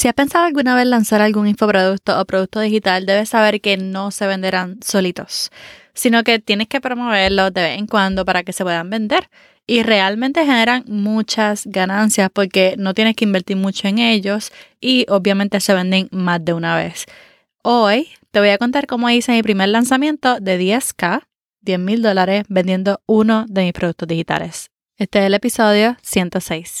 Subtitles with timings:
[0.00, 4.10] Si has pensado alguna vez lanzar algún infoproducto o producto digital, debes saber que no
[4.10, 5.50] se venderán solitos,
[5.92, 9.28] sino que tienes que promoverlos de vez en cuando para que se puedan vender
[9.66, 15.60] y realmente generan muchas ganancias porque no tienes que invertir mucho en ellos y obviamente
[15.60, 17.04] se venden más de una vez.
[17.62, 21.24] Hoy te voy a contar cómo hice mi primer lanzamiento de 10K,
[21.60, 24.70] 10 mil dólares, vendiendo uno de mis productos digitales.
[24.96, 26.80] Este es el episodio 106.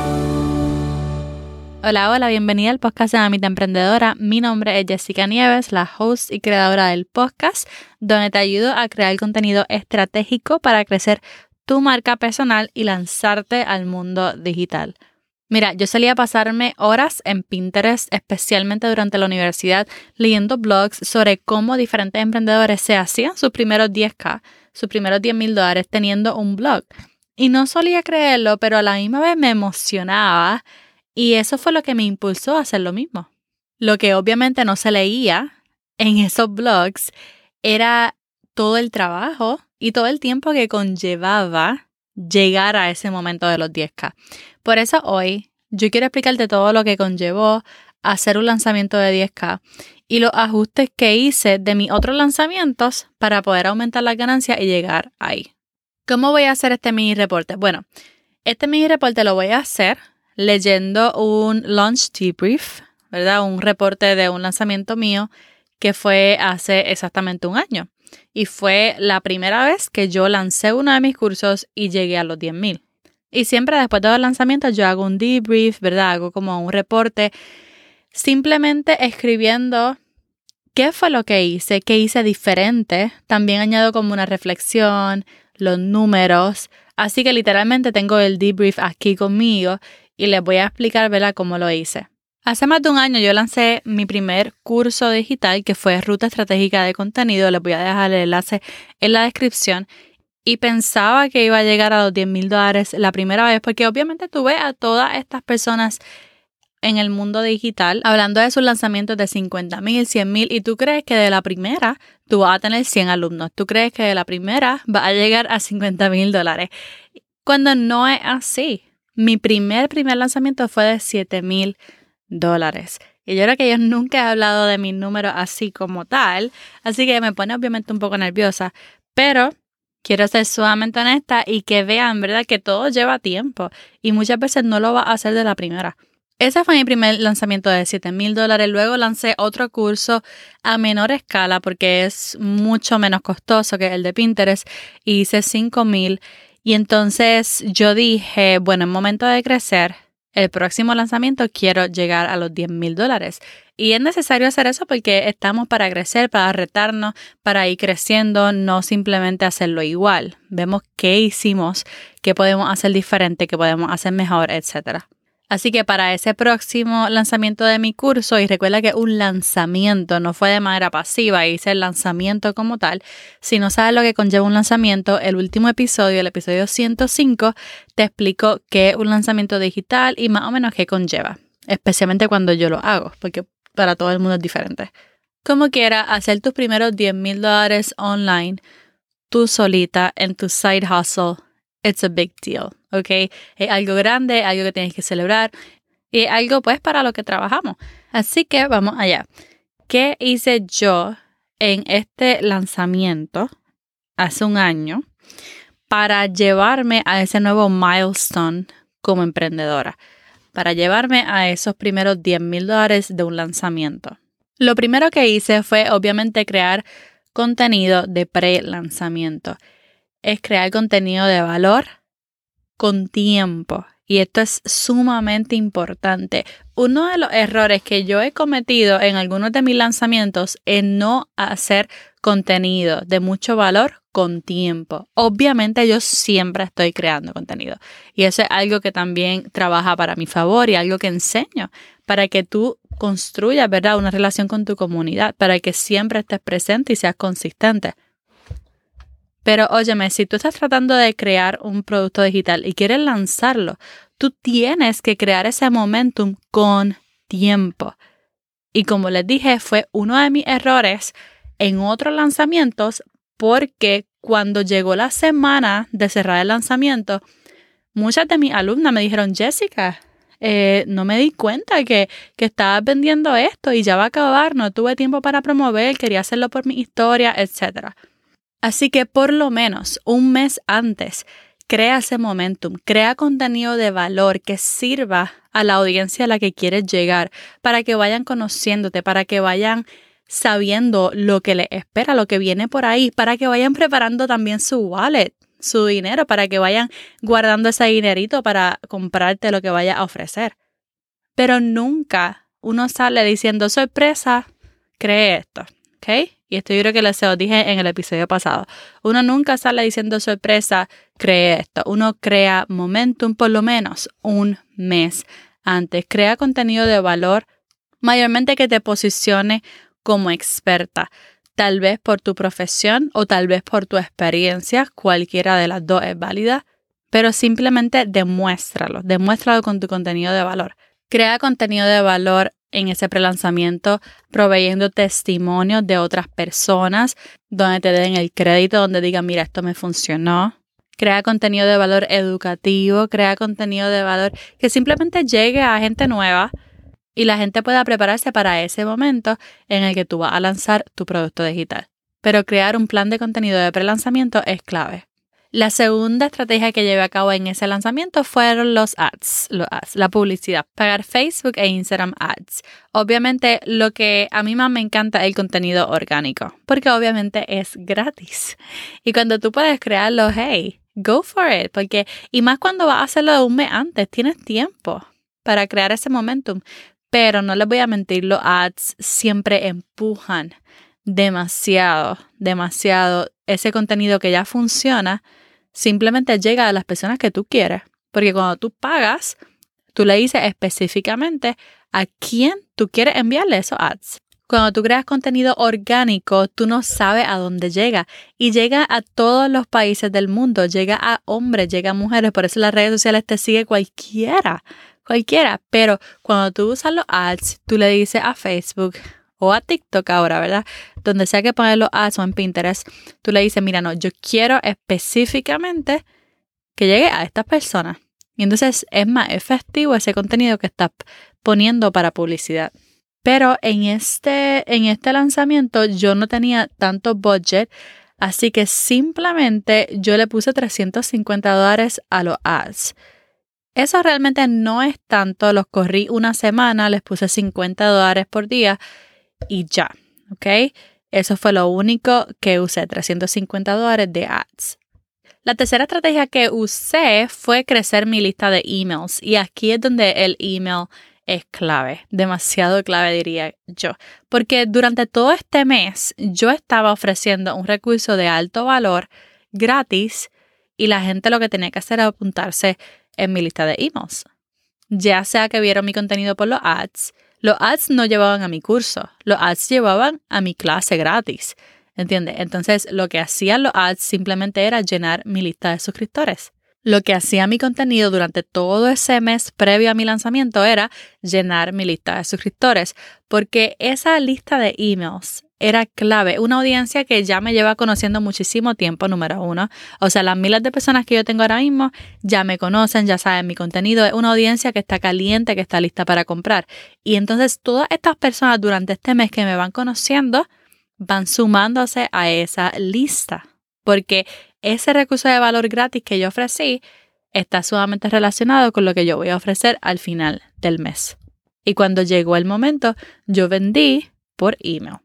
[1.83, 4.13] Hola, hola, bienvenida al podcast de Mamita Emprendedora.
[4.19, 7.67] Mi nombre es Jessica Nieves, la host y creadora del podcast,
[7.99, 11.21] donde te ayudo a crear contenido estratégico para crecer
[11.65, 14.93] tu marca personal y lanzarte al mundo digital.
[15.49, 21.77] Mira, yo solía pasarme horas en Pinterest, especialmente durante la universidad, leyendo blogs sobre cómo
[21.77, 26.83] diferentes emprendedores se hacían sus primeros 10K, sus primeros 10 mil dólares teniendo un blog.
[27.35, 30.63] Y no solía creerlo, pero a la misma vez me emocionaba
[31.13, 33.29] y eso fue lo que me impulsó a hacer lo mismo.
[33.77, 35.53] Lo que obviamente no se leía
[35.97, 37.11] en esos blogs
[37.63, 38.15] era
[38.53, 43.71] todo el trabajo y todo el tiempo que conllevaba llegar a ese momento de los
[43.71, 44.13] 10K.
[44.63, 47.63] Por eso hoy yo quiero explicarte todo lo que conllevó
[48.03, 49.61] hacer un lanzamiento de 10K
[50.07, 54.65] y los ajustes que hice de mis otros lanzamientos para poder aumentar las ganancias y
[54.65, 55.53] llegar ahí.
[56.07, 57.55] ¿Cómo voy a hacer este mini reporte?
[57.55, 57.85] Bueno,
[58.43, 59.97] este mini reporte lo voy a hacer
[60.45, 63.43] leyendo un launch debrief, ¿verdad?
[63.43, 65.29] Un reporte de un lanzamiento mío
[65.79, 67.89] que fue hace exactamente un año.
[68.33, 72.23] Y fue la primera vez que yo lancé uno de mis cursos y llegué a
[72.23, 72.81] los 10.000.
[73.31, 76.11] Y siempre después de los lanzamientos yo hago un debrief, ¿verdad?
[76.11, 77.31] Hago como un reporte
[78.11, 79.97] simplemente escribiendo
[80.73, 83.13] qué fue lo que hice, qué hice diferente.
[83.27, 86.69] También añado como una reflexión, los números.
[86.97, 89.79] Así que literalmente tengo el debrief aquí conmigo
[90.21, 91.33] y les voy a explicar ¿verdad?
[91.33, 92.07] cómo lo hice.
[92.45, 96.83] Hace más de un año yo lancé mi primer curso digital que fue Ruta Estratégica
[96.83, 97.49] de Contenido.
[97.49, 98.61] Les voy a dejar el enlace
[98.99, 99.87] en la descripción.
[100.43, 103.87] Y pensaba que iba a llegar a los 10 mil dólares la primera vez porque
[103.87, 105.97] obviamente tuve a todas estas personas
[106.83, 110.77] en el mundo digital hablando de sus lanzamientos de 50 mil, 100 mil y tú
[110.77, 113.49] crees que de la primera tú vas a tener 100 alumnos.
[113.55, 116.69] Tú crees que de la primera va a llegar a 50 mil dólares.
[117.43, 118.83] Cuando no es así.
[119.15, 121.77] Mi primer, primer lanzamiento fue de 7 mil
[122.27, 122.99] dólares.
[123.25, 126.51] Y yo creo que yo nunca he hablado de mi número así como tal,
[126.83, 128.73] así que me pone obviamente un poco nerviosa,
[129.13, 129.51] pero
[130.01, 132.45] quiero ser sumamente honesta y que vean, ¿verdad?
[132.45, 133.69] Que todo lleva tiempo
[134.01, 135.97] y muchas veces no lo va a hacer de la primera.
[136.39, 138.67] Ese fue mi primer lanzamiento de 7 mil dólares.
[138.67, 140.23] Luego lancé otro curso
[140.63, 144.67] a menor escala porque es mucho menos costoso que el de Pinterest.
[145.05, 146.19] Y hice 5 mil
[146.63, 149.95] y entonces yo dije, bueno, en momento de crecer,
[150.33, 153.39] el próximo lanzamiento quiero llegar a los 10 mil dólares.
[153.75, 158.81] Y es necesario hacer eso porque estamos para crecer, para retarnos, para ir creciendo, no
[158.81, 160.37] simplemente hacerlo igual.
[160.49, 161.83] Vemos qué hicimos,
[162.21, 165.09] qué podemos hacer diferente, qué podemos hacer mejor, etcétera.
[165.51, 170.33] Así que para ese próximo lanzamiento de mi curso, y recuerda que un lanzamiento no
[170.33, 173.03] fue de manera pasiva, hice el lanzamiento como tal.
[173.41, 177.53] Si no sabes lo que conlleva un lanzamiento, el último episodio, el episodio 105,
[177.95, 181.37] te explico qué es un lanzamiento digital y más o menos qué conlleva,
[181.67, 183.43] especialmente cuando yo lo hago, porque
[183.75, 184.93] para todo el mundo es diferente.
[185.43, 188.55] Como quiera, hacer tus primeros 10 mil dólares online,
[189.27, 191.43] tú solita, en tu side hustle,
[191.83, 192.69] it's a big deal.
[192.91, 193.09] ¿Ok?
[193.55, 195.51] Es algo grande, algo que tienes que celebrar
[196.11, 197.75] y algo pues para lo que trabajamos.
[198.11, 199.25] Así que vamos allá.
[199.87, 201.15] ¿Qué hice yo
[201.59, 203.49] en este lanzamiento
[204.17, 205.03] hace un año
[205.87, 208.67] para llevarme a ese nuevo milestone
[209.01, 209.97] como emprendedora?
[210.53, 214.17] Para llevarme a esos primeros 10 mil dólares de un lanzamiento.
[214.57, 216.83] Lo primero que hice fue obviamente crear
[217.33, 219.57] contenido de pre-lanzamiento.
[220.21, 221.85] Es crear contenido de valor
[222.81, 223.85] con tiempo.
[224.07, 226.45] Y esto es sumamente importante.
[226.73, 231.29] Uno de los errores que yo he cometido en algunos de mis lanzamientos es no
[231.35, 231.89] hacer
[232.21, 235.07] contenido de mucho valor con tiempo.
[235.13, 237.75] Obviamente yo siempre estoy creando contenido
[238.15, 241.69] y eso es algo que también trabaja para mi favor y algo que enseño
[242.07, 243.99] para que tú construyas, ¿verdad?
[243.99, 247.93] Una relación con tu comunidad para que siempre estés presente y seas consistente.
[249.43, 253.77] Pero óyeme, si tú estás tratando de crear un producto digital y quieres lanzarlo,
[254.17, 256.97] tú tienes que crear ese momentum con
[257.27, 257.95] tiempo.
[258.73, 261.13] Y como les dije, fue uno de mis errores
[261.57, 263.03] en otros lanzamientos
[263.37, 267.21] porque cuando llegó la semana de cerrar el lanzamiento,
[267.93, 269.99] muchas de mis alumnas me dijeron, Jessica,
[270.39, 274.55] eh, no me di cuenta que, que estabas vendiendo esto y ya va a acabar,
[274.55, 277.95] no tuve tiempo para promover, quería hacerlo por mi historia, etc.
[278.61, 281.25] Así que por lo menos un mes antes,
[281.67, 286.53] crea ese momentum, crea contenido de valor que sirva a la audiencia a la que
[286.53, 287.31] quieres llegar,
[287.61, 289.85] para que vayan conociéndote, para que vayan
[290.27, 294.59] sabiendo lo que les espera, lo que viene por ahí, para que vayan preparando también
[294.59, 296.89] su wallet, su dinero, para que vayan
[297.21, 300.57] guardando ese dinerito para comprarte lo que vaya a ofrecer.
[301.35, 304.47] Pero nunca uno sale diciendo sorpresa,
[304.97, 305.65] cree esto,
[305.97, 306.31] ¿ok?
[306.51, 308.65] Y esto yo creo que les dije en el episodio pasado.
[309.03, 311.81] Uno nunca sale diciendo sorpresa, cree esto.
[311.85, 315.23] Uno crea momentum por lo menos un mes
[315.63, 316.03] antes.
[316.09, 317.45] Crea contenido de valor,
[318.01, 319.63] mayormente que te posicione
[320.03, 321.09] como experta,
[321.55, 326.03] tal vez por tu profesión o tal vez por tu experiencia, cualquiera de las dos
[326.03, 326.65] es válida,
[327.09, 330.75] pero simplemente demuéstralo, demuéstralo con tu contenido de valor.
[331.07, 334.01] Crea contenido de valor en ese prelanzamiento,
[334.31, 337.15] proveyendo testimonios de otras personas,
[337.49, 340.55] donde te den el crédito, donde digan, mira, esto me funcionó.
[340.97, 346.51] Crea contenido de valor educativo, crea contenido de valor que simplemente llegue a gente nueva
[347.15, 349.37] y la gente pueda prepararse para ese momento
[349.67, 351.87] en el que tú vas a lanzar tu producto digital.
[352.21, 355.07] Pero crear un plan de contenido de prelanzamiento es clave.
[355.53, 359.97] La segunda estrategia que llevé a cabo en ese lanzamiento fueron los ads, los ads,
[359.97, 362.61] la publicidad, pagar Facebook e Instagram ads.
[362.93, 367.73] Obviamente lo que a mí más me encanta es el contenido orgánico, porque obviamente es
[367.75, 368.57] gratis.
[369.03, 373.03] Y cuando tú puedes crearlo, hey, go for it, porque y más cuando vas a
[373.03, 375.05] hacerlo un mes antes, tienes tiempo
[375.43, 376.61] para crear ese momentum.
[377.09, 380.53] Pero no les voy a mentir, los ads siempre empujan
[381.03, 385.23] demasiado, demasiado ese contenido que ya funciona,
[385.73, 387.81] simplemente llega a las personas que tú quieres.
[388.11, 389.37] Porque cuando tú pagas,
[389.93, 391.57] tú le dices específicamente
[391.91, 394.17] a quién tú quieres enviarle esos ads.
[394.47, 398.05] Cuando tú creas contenido orgánico, tú no sabes a dónde llega
[398.37, 402.43] y llega a todos los países del mundo, llega a hombres, llega a mujeres, por
[402.43, 404.61] eso las redes sociales te sigue cualquiera
[405.05, 408.95] cualquiera, pero cuando tú usas los ads, tú le dices a Facebook
[409.41, 410.65] o a TikTok ahora, ¿verdad?
[411.03, 412.87] Donde sea que poner los ads o en Pinterest,
[413.23, 416.05] tú le dices, mira, no, yo quiero específicamente
[416.75, 417.97] que llegue a estas personas.
[418.37, 420.91] Y entonces es más efectivo ese contenido que estás
[421.41, 422.71] poniendo para publicidad.
[423.23, 427.71] Pero en este, en este lanzamiento yo no tenía tanto budget,
[428.19, 432.95] así que simplemente yo le puse 350 dólares a los ads.
[433.73, 438.79] Eso realmente no es tanto, los corrí una semana, les puse 50 dólares por día
[439.47, 439.89] y ya,
[440.31, 440.73] ¿ok?
[441.11, 444.77] Eso fue lo único que usé, 350 dólares de ads.
[445.43, 450.11] La tercera estrategia que usé fue crecer mi lista de emails y aquí es donde
[450.11, 450.85] el email
[451.25, 453.93] es clave, demasiado clave diría yo,
[454.29, 459.09] porque durante todo este mes yo estaba ofreciendo un recurso de alto valor
[459.51, 460.29] gratis
[460.77, 462.77] y la gente lo que tenía que hacer era apuntarse
[463.17, 464.25] en mi lista de emails.
[464.89, 468.61] Ya sea que vieron mi contenido por los ads, los ads no llevaban a mi
[468.61, 471.55] curso, los ads llevaban a mi clase gratis.
[471.97, 472.35] ¿Entiendes?
[472.37, 476.53] Entonces lo que hacían los ads simplemente era llenar mi lista de suscriptores.
[476.83, 480.89] Lo que hacía mi contenido durante todo ese mes previo a mi lanzamiento era
[481.21, 482.95] llenar mi lista de suscriptores,
[483.27, 486.39] porque esa lista de emails era clave.
[486.39, 489.69] Una audiencia que ya me lleva conociendo muchísimo tiempo, número uno.
[489.99, 491.91] O sea, las miles de personas que yo tengo ahora mismo
[492.21, 494.05] ya me conocen, ya saben mi contenido.
[494.05, 496.65] Es una audiencia que está caliente, que está lista para comprar.
[497.03, 500.47] Y entonces todas estas personas durante este mes que me van conociendo
[500.97, 503.45] van sumándose a esa lista.
[503.83, 504.25] Porque
[504.61, 506.81] ese recurso de valor gratis que yo ofrecí
[507.33, 511.17] está sumamente relacionado con lo que yo voy a ofrecer al final del mes.
[511.63, 512.95] Y cuando llegó el momento,
[513.27, 514.97] yo vendí por email.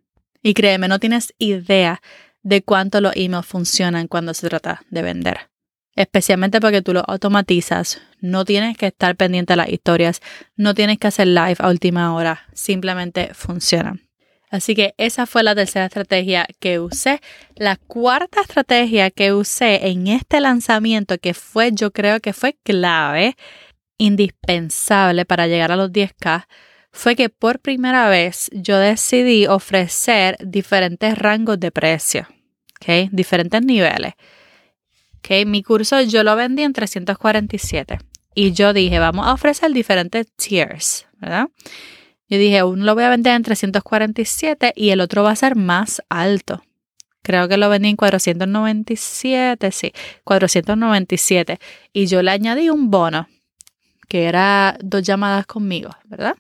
[0.46, 2.00] Y créeme, no tienes idea
[2.44, 5.50] de cuánto los emails funcionan cuando se trata de vender.
[5.96, 10.20] Especialmente porque tú lo automatizas, no tienes que estar pendiente de las historias,
[10.54, 14.06] no tienes que hacer live a última hora, simplemente funcionan.
[14.48, 17.20] Así que esa fue la tercera estrategia que usé.
[17.56, 23.34] La cuarta estrategia que usé en este lanzamiento, que fue, yo creo que fue clave,
[23.98, 26.46] indispensable para llegar a los 10K,
[26.96, 32.26] fue que por primera vez yo decidí ofrecer diferentes rangos de precio,
[32.80, 33.10] ¿ok?
[33.12, 34.14] Diferentes niveles.
[35.18, 35.46] ¿ok?
[35.46, 37.98] Mi curso yo lo vendí en 347
[38.34, 41.48] y yo dije, vamos a ofrecer diferentes tiers, ¿verdad?
[42.28, 45.54] Yo dije, uno lo voy a vender en 347 y el otro va a ser
[45.54, 46.62] más alto.
[47.22, 49.92] Creo que lo vendí en 497, sí,
[50.24, 51.58] 497.
[51.92, 53.28] Y yo le añadí un bono,
[54.08, 56.36] que era dos llamadas conmigo, ¿verdad?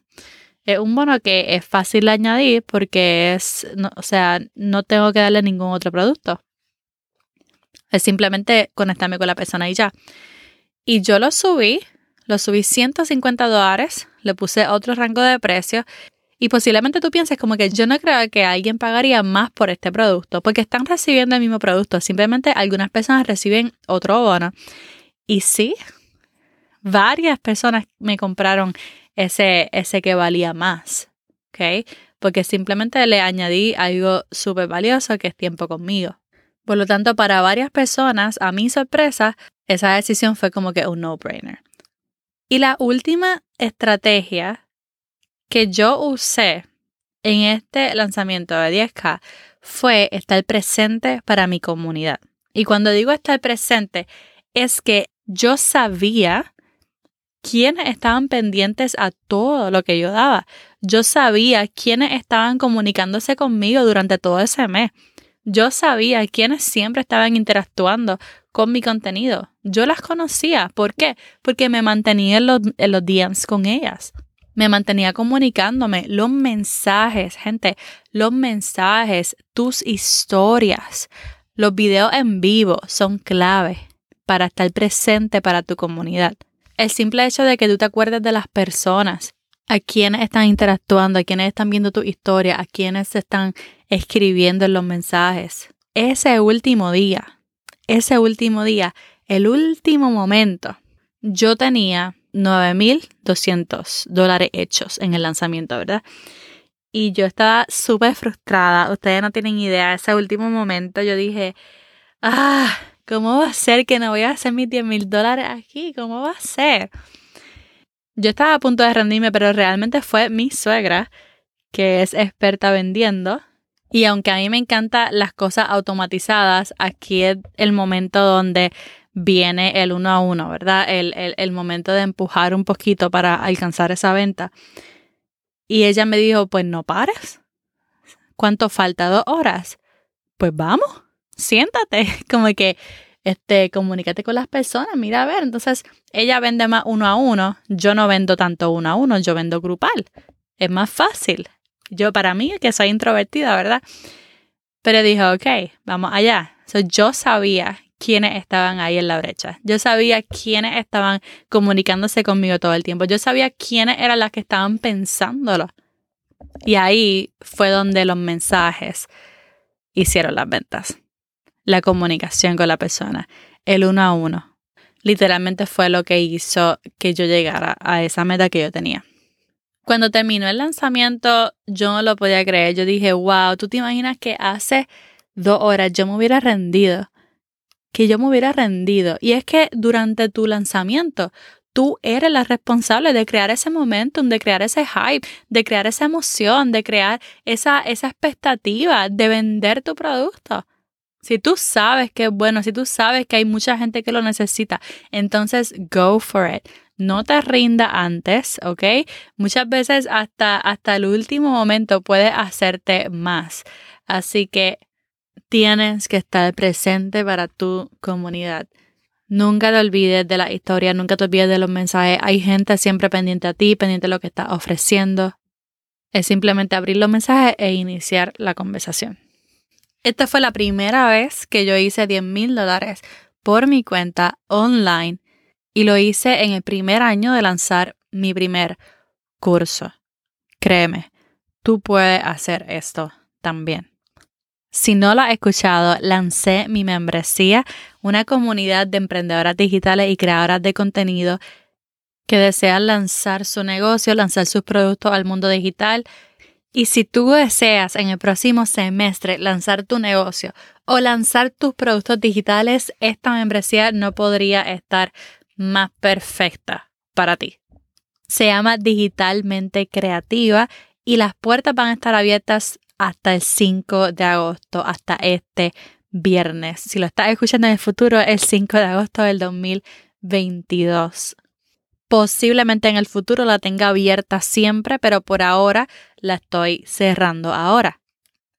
[0.66, 5.20] Es un bono que es fácil de añadir porque es, o sea, no tengo que
[5.20, 6.40] darle ningún otro producto.
[7.90, 9.92] Es simplemente conectarme con la persona y ya.
[10.84, 11.80] Y yo lo subí,
[12.26, 15.84] lo subí 150 dólares, le puse otro rango de precio
[16.38, 19.92] y posiblemente tú pienses como que yo no creo que alguien pagaría más por este
[19.92, 24.50] producto porque están recibiendo el mismo producto, simplemente algunas personas reciben otro bono.
[25.28, 25.76] Y sí,
[26.82, 28.74] varias personas me compraron
[29.16, 31.10] ese, ese que valía más,
[31.48, 31.86] ¿ok?
[32.18, 36.20] Porque simplemente le añadí algo súper valioso que es tiempo conmigo.
[36.64, 41.00] Por lo tanto, para varias personas, a mi sorpresa, esa decisión fue como que un
[41.00, 41.60] no-brainer.
[42.48, 44.68] Y la última estrategia
[45.48, 46.64] que yo usé
[47.22, 49.20] en este lanzamiento de 10K
[49.60, 52.20] fue estar presente para mi comunidad.
[52.52, 54.06] Y cuando digo estar presente,
[54.54, 56.54] es que yo sabía
[57.48, 60.46] quiénes estaban pendientes a todo lo que yo daba.
[60.80, 64.90] Yo sabía quiénes estaban comunicándose conmigo durante todo ese mes.
[65.44, 68.18] Yo sabía quiénes siempre estaban interactuando
[68.50, 69.50] con mi contenido.
[69.62, 70.70] Yo las conocía.
[70.74, 71.16] ¿Por qué?
[71.42, 74.12] Porque me mantenía en los, en DMs con ellas.
[74.54, 76.06] Me mantenía comunicándome.
[76.08, 77.76] Los mensajes, gente,
[78.10, 81.08] los mensajes, tus historias,
[81.54, 83.78] los videos en vivo son clave
[84.24, 86.34] para estar presente para tu comunidad.
[86.76, 89.34] El simple hecho de que tú te acuerdes de las personas,
[89.68, 93.54] a quienes están interactuando, a quienes están viendo tu historia, a quienes se están
[93.88, 95.68] escribiendo en los mensajes.
[95.94, 97.40] Ese último día,
[97.86, 98.94] ese último día,
[99.26, 100.78] el último momento,
[101.20, 106.02] yo tenía 9.200 dólares hechos en el lanzamiento, ¿verdad?
[106.92, 108.92] Y yo estaba súper frustrada.
[108.92, 109.94] Ustedes no tienen idea.
[109.94, 111.54] Ese último momento yo dije,
[112.22, 115.92] ah, ¿Cómo va a ser que no voy a hacer mis 10 mil dólares aquí?
[115.94, 116.90] ¿Cómo va a ser?
[118.16, 121.12] Yo estaba a punto de rendirme, pero realmente fue mi suegra,
[121.70, 123.40] que es experta vendiendo.
[123.92, 128.72] Y aunque a mí me encantan las cosas automatizadas, aquí es el momento donde
[129.12, 130.86] viene el uno a uno, ¿verdad?
[130.88, 134.50] El, el, el momento de empujar un poquito para alcanzar esa venta.
[135.68, 137.40] Y ella me dijo, pues no pares.
[138.34, 139.08] ¿Cuánto falta?
[139.08, 139.78] Dos horas.
[140.38, 141.05] Pues vamos
[141.36, 142.76] siéntate, como que
[143.24, 147.56] este, comunícate con las personas, mira a ver, entonces ella vende más uno a uno,
[147.68, 150.06] yo no vendo tanto uno a uno, yo vendo grupal,
[150.58, 151.48] es más fácil.
[151.90, 153.82] Yo para mí, que soy introvertida, ¿verdad?
[154.82, 156.56] Pero dije, ok, vamos allá.
[156.88, 159.58] yo sabía quiénes estaban ahí en la brecha.
[159.62, 163.04] Yo sabía quiénes estaban comunicándose conmigo todo el tiempo.
[163.04, 165.68] Yo sabía quiénes eran las que estaban pensándolo.
[166.64, 169.06] Y ahí fue donde los mensajes
[169.92, 170.98] hicieron las ventas
[171.66, 173.28] la comunicación con la persona,
[173.66, 174.56] el uno a uno.
[175.02, 179.04] Literalmente fue lo que hizo que yo llegara a esa meta que yo tenía.
[179.84, 182.74] Cuando terminó el lanzamiento, yo no lo podía creer.
[182.74, 184.88] Yo dije, wow, ¿tú te imaginas que hace
[185.34, 187.10] dos horas yo me hubiera rendido?
[187.92, 189.16] Que yo me hubiera rendido.
[189.20, 191.32] Y es que durante tu lanzamiento,
[191.72, 196.06] tú eres la responsable de crear ese momentum, de crear ese hype, de crear esa
[196.06, 200.66] emoción, de crear esa, esa expectativa de vender tu producto.
[201.26, 204.22] Si tú sabes que es bueno, si tú sabes que hay mucha gente que lo
[204.22, 204.80] necesita,
[205.10, 206.68] entonces go for it.
[206.98, 208.84] No te rinda antes, ¿ok?
[209.36, 213.64] Muchas veces hasta, hasta el último momento puedes hacerte más.
[214.06, 214.78] Así que
[215.48, 218.68] tienes que estar presente para tu comunidad.
[219.26, 222.20] Nunca te olvides de la historia, nunca te olvides de los mensajes.
[222.22, 225.36] Hay gente siempre pendiente a ti, pendiente de lo que estás ofreciendo.
[226.12, 229.25] Es simplemente abrir los mensajes e iniciar la conversación.
[230.02, 233.00] Esta fue la primera vez que yo hice 10 mil dólares
[233.42, 235.18] por mi cuenta online
[235.74, 238.78] y lo hice en el primer año de lanzar mi primer
[239.40, 239.92] curso.
[240.60, 241.10] Créeme,
[241.62, 243.92] tú puedes hacer esto también.
[244.70, 247.64] Si no lo has escuchado, lancé mi membresía,
[248.02, 251.38] una comunidad de emprendedoras digitales y creadoras de contenido
[252.26, 256.04] que desean lanzar su negocio, lanzar sus productos al mundo digital
[256.76, 260.52] y si tú deseas en el próximo semestre lanzar tu negocio
[260.84, 265.14] o lanzar tus productos digitales, esta membresía no podría estar
[265.56, 267.60] más perfecta para ti.
[268.28, 270.68] Se llama Digitalmente Creativa
[271.02, 275.72] y las puertas van a estar abiertas hasta el 5 de agosto, hasta este
[276.10, 276.80] viernes.
[276.80, 281.36] Si lo estás escuchando en el futuro, el 5 de agosto del 2022.
[282.08, 288.00] Posiblemente en el futuro la tenga abierta siempre, pero por ahora la estoy cerrando ahora.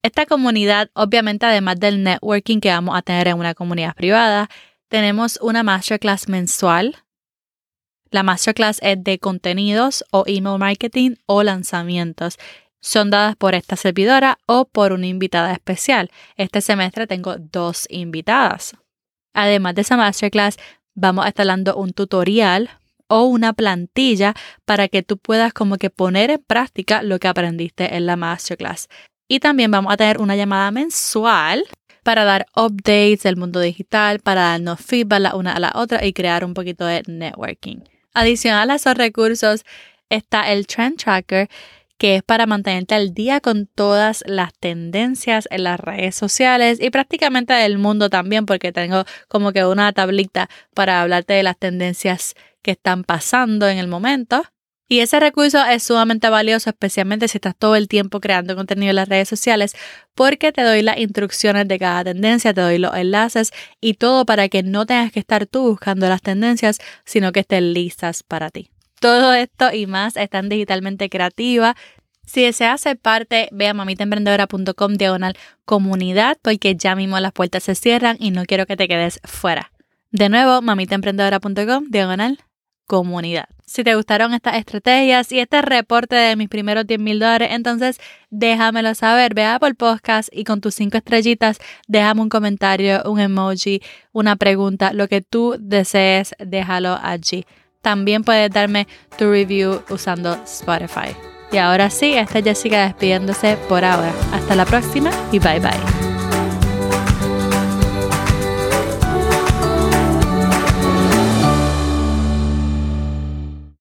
[0.04, 4.50] Esta comunidad, obviamente, además del networking que vamos a tener en una comunidad privada,
[4.90, 6.98] tenemos una masterclass mensual.
[8.10, 12.38] La masterclass es de contenidos o email marketing o lanzamientos.
[12.80, 16.10] Son dadas por esta servidora o por una invitada especial.
[16.36, 18.78] Este semestre tengo dos invitadas.
[19.34, 20.58] Además de esa masterclass,
[20.96, 22.70] vamos a estar dando un tutorial
[23.08, 24.34] o una plantilla
[24.66, 28.88] para que tú puedas como que poner en práctica lo que aprendiste en la masterclass.
[29.28, 31.66] Y también vamos a tener una llamada mensual
[32.04, 36.14] para dar updates del mundo digital, para darnos feedback la una a la otra y
[36.14, 37.80] crear un poquito de networking.
[38.14, 39.66] Adicional a esos recursos
[40.10, 41.50] está el Trend Tracker,
[41.98, 46.90] que es para mantenerte al día con todas las tendencias en las redes sociales y
[46.92, 52.36] prácticamente del mundo también, porque tengo como que una tablita para hablarte de las tendencias
[52.68, 54.44] que están pasando en el momento.
[54.90, 58.98] Y ese recurso es sumamente valioso, especialmente si estás todo el tiempo creando contenido en
[58.98, 59.74] las redes sociales,
[60.16, 64.50] porque te doy las instrucciones de cada tendencia, te doy los enlaces y todo para
[64.50, 68.70] que no tengas que estar tú buscando las tendencias, sino que estén listas para ti.
[69.00, 71.78] Todo esto y más están digitalmente creativa.
[72.26, 77.76] Si deseas ser parte, ve a mamitaemprendedora.com diagonal comunidad, porque ya mismo las puertas se
[77.76, 79.72] cierran y no quiero que te quedes fuera.
[80.12, 82.40] De nuevo, mamitaemprendedora.com diagonal
[82.88, 83.50] comunidad.
[83.66, 88.00] Si te gustaron estas estrategias y este reporte de mis primeros 10 mil dólares, entonces
[88.30, 89.34] déjamelo saber.
[89.34, 93.82] Ve por podcast y con tus cinco estrellitas déjame un comentario, un emoji,
[94.14, 97.46] una pregunta, lo que tú desees, déjalo allí.
[97.82, 101.16] También puedes darme tu review usando Spotify.
[101.52, 104.14] Y ahora sí, esta es Jessica despidiéndose por ahora.
[104.34, 106.07] Hasta la próxima y bye bye.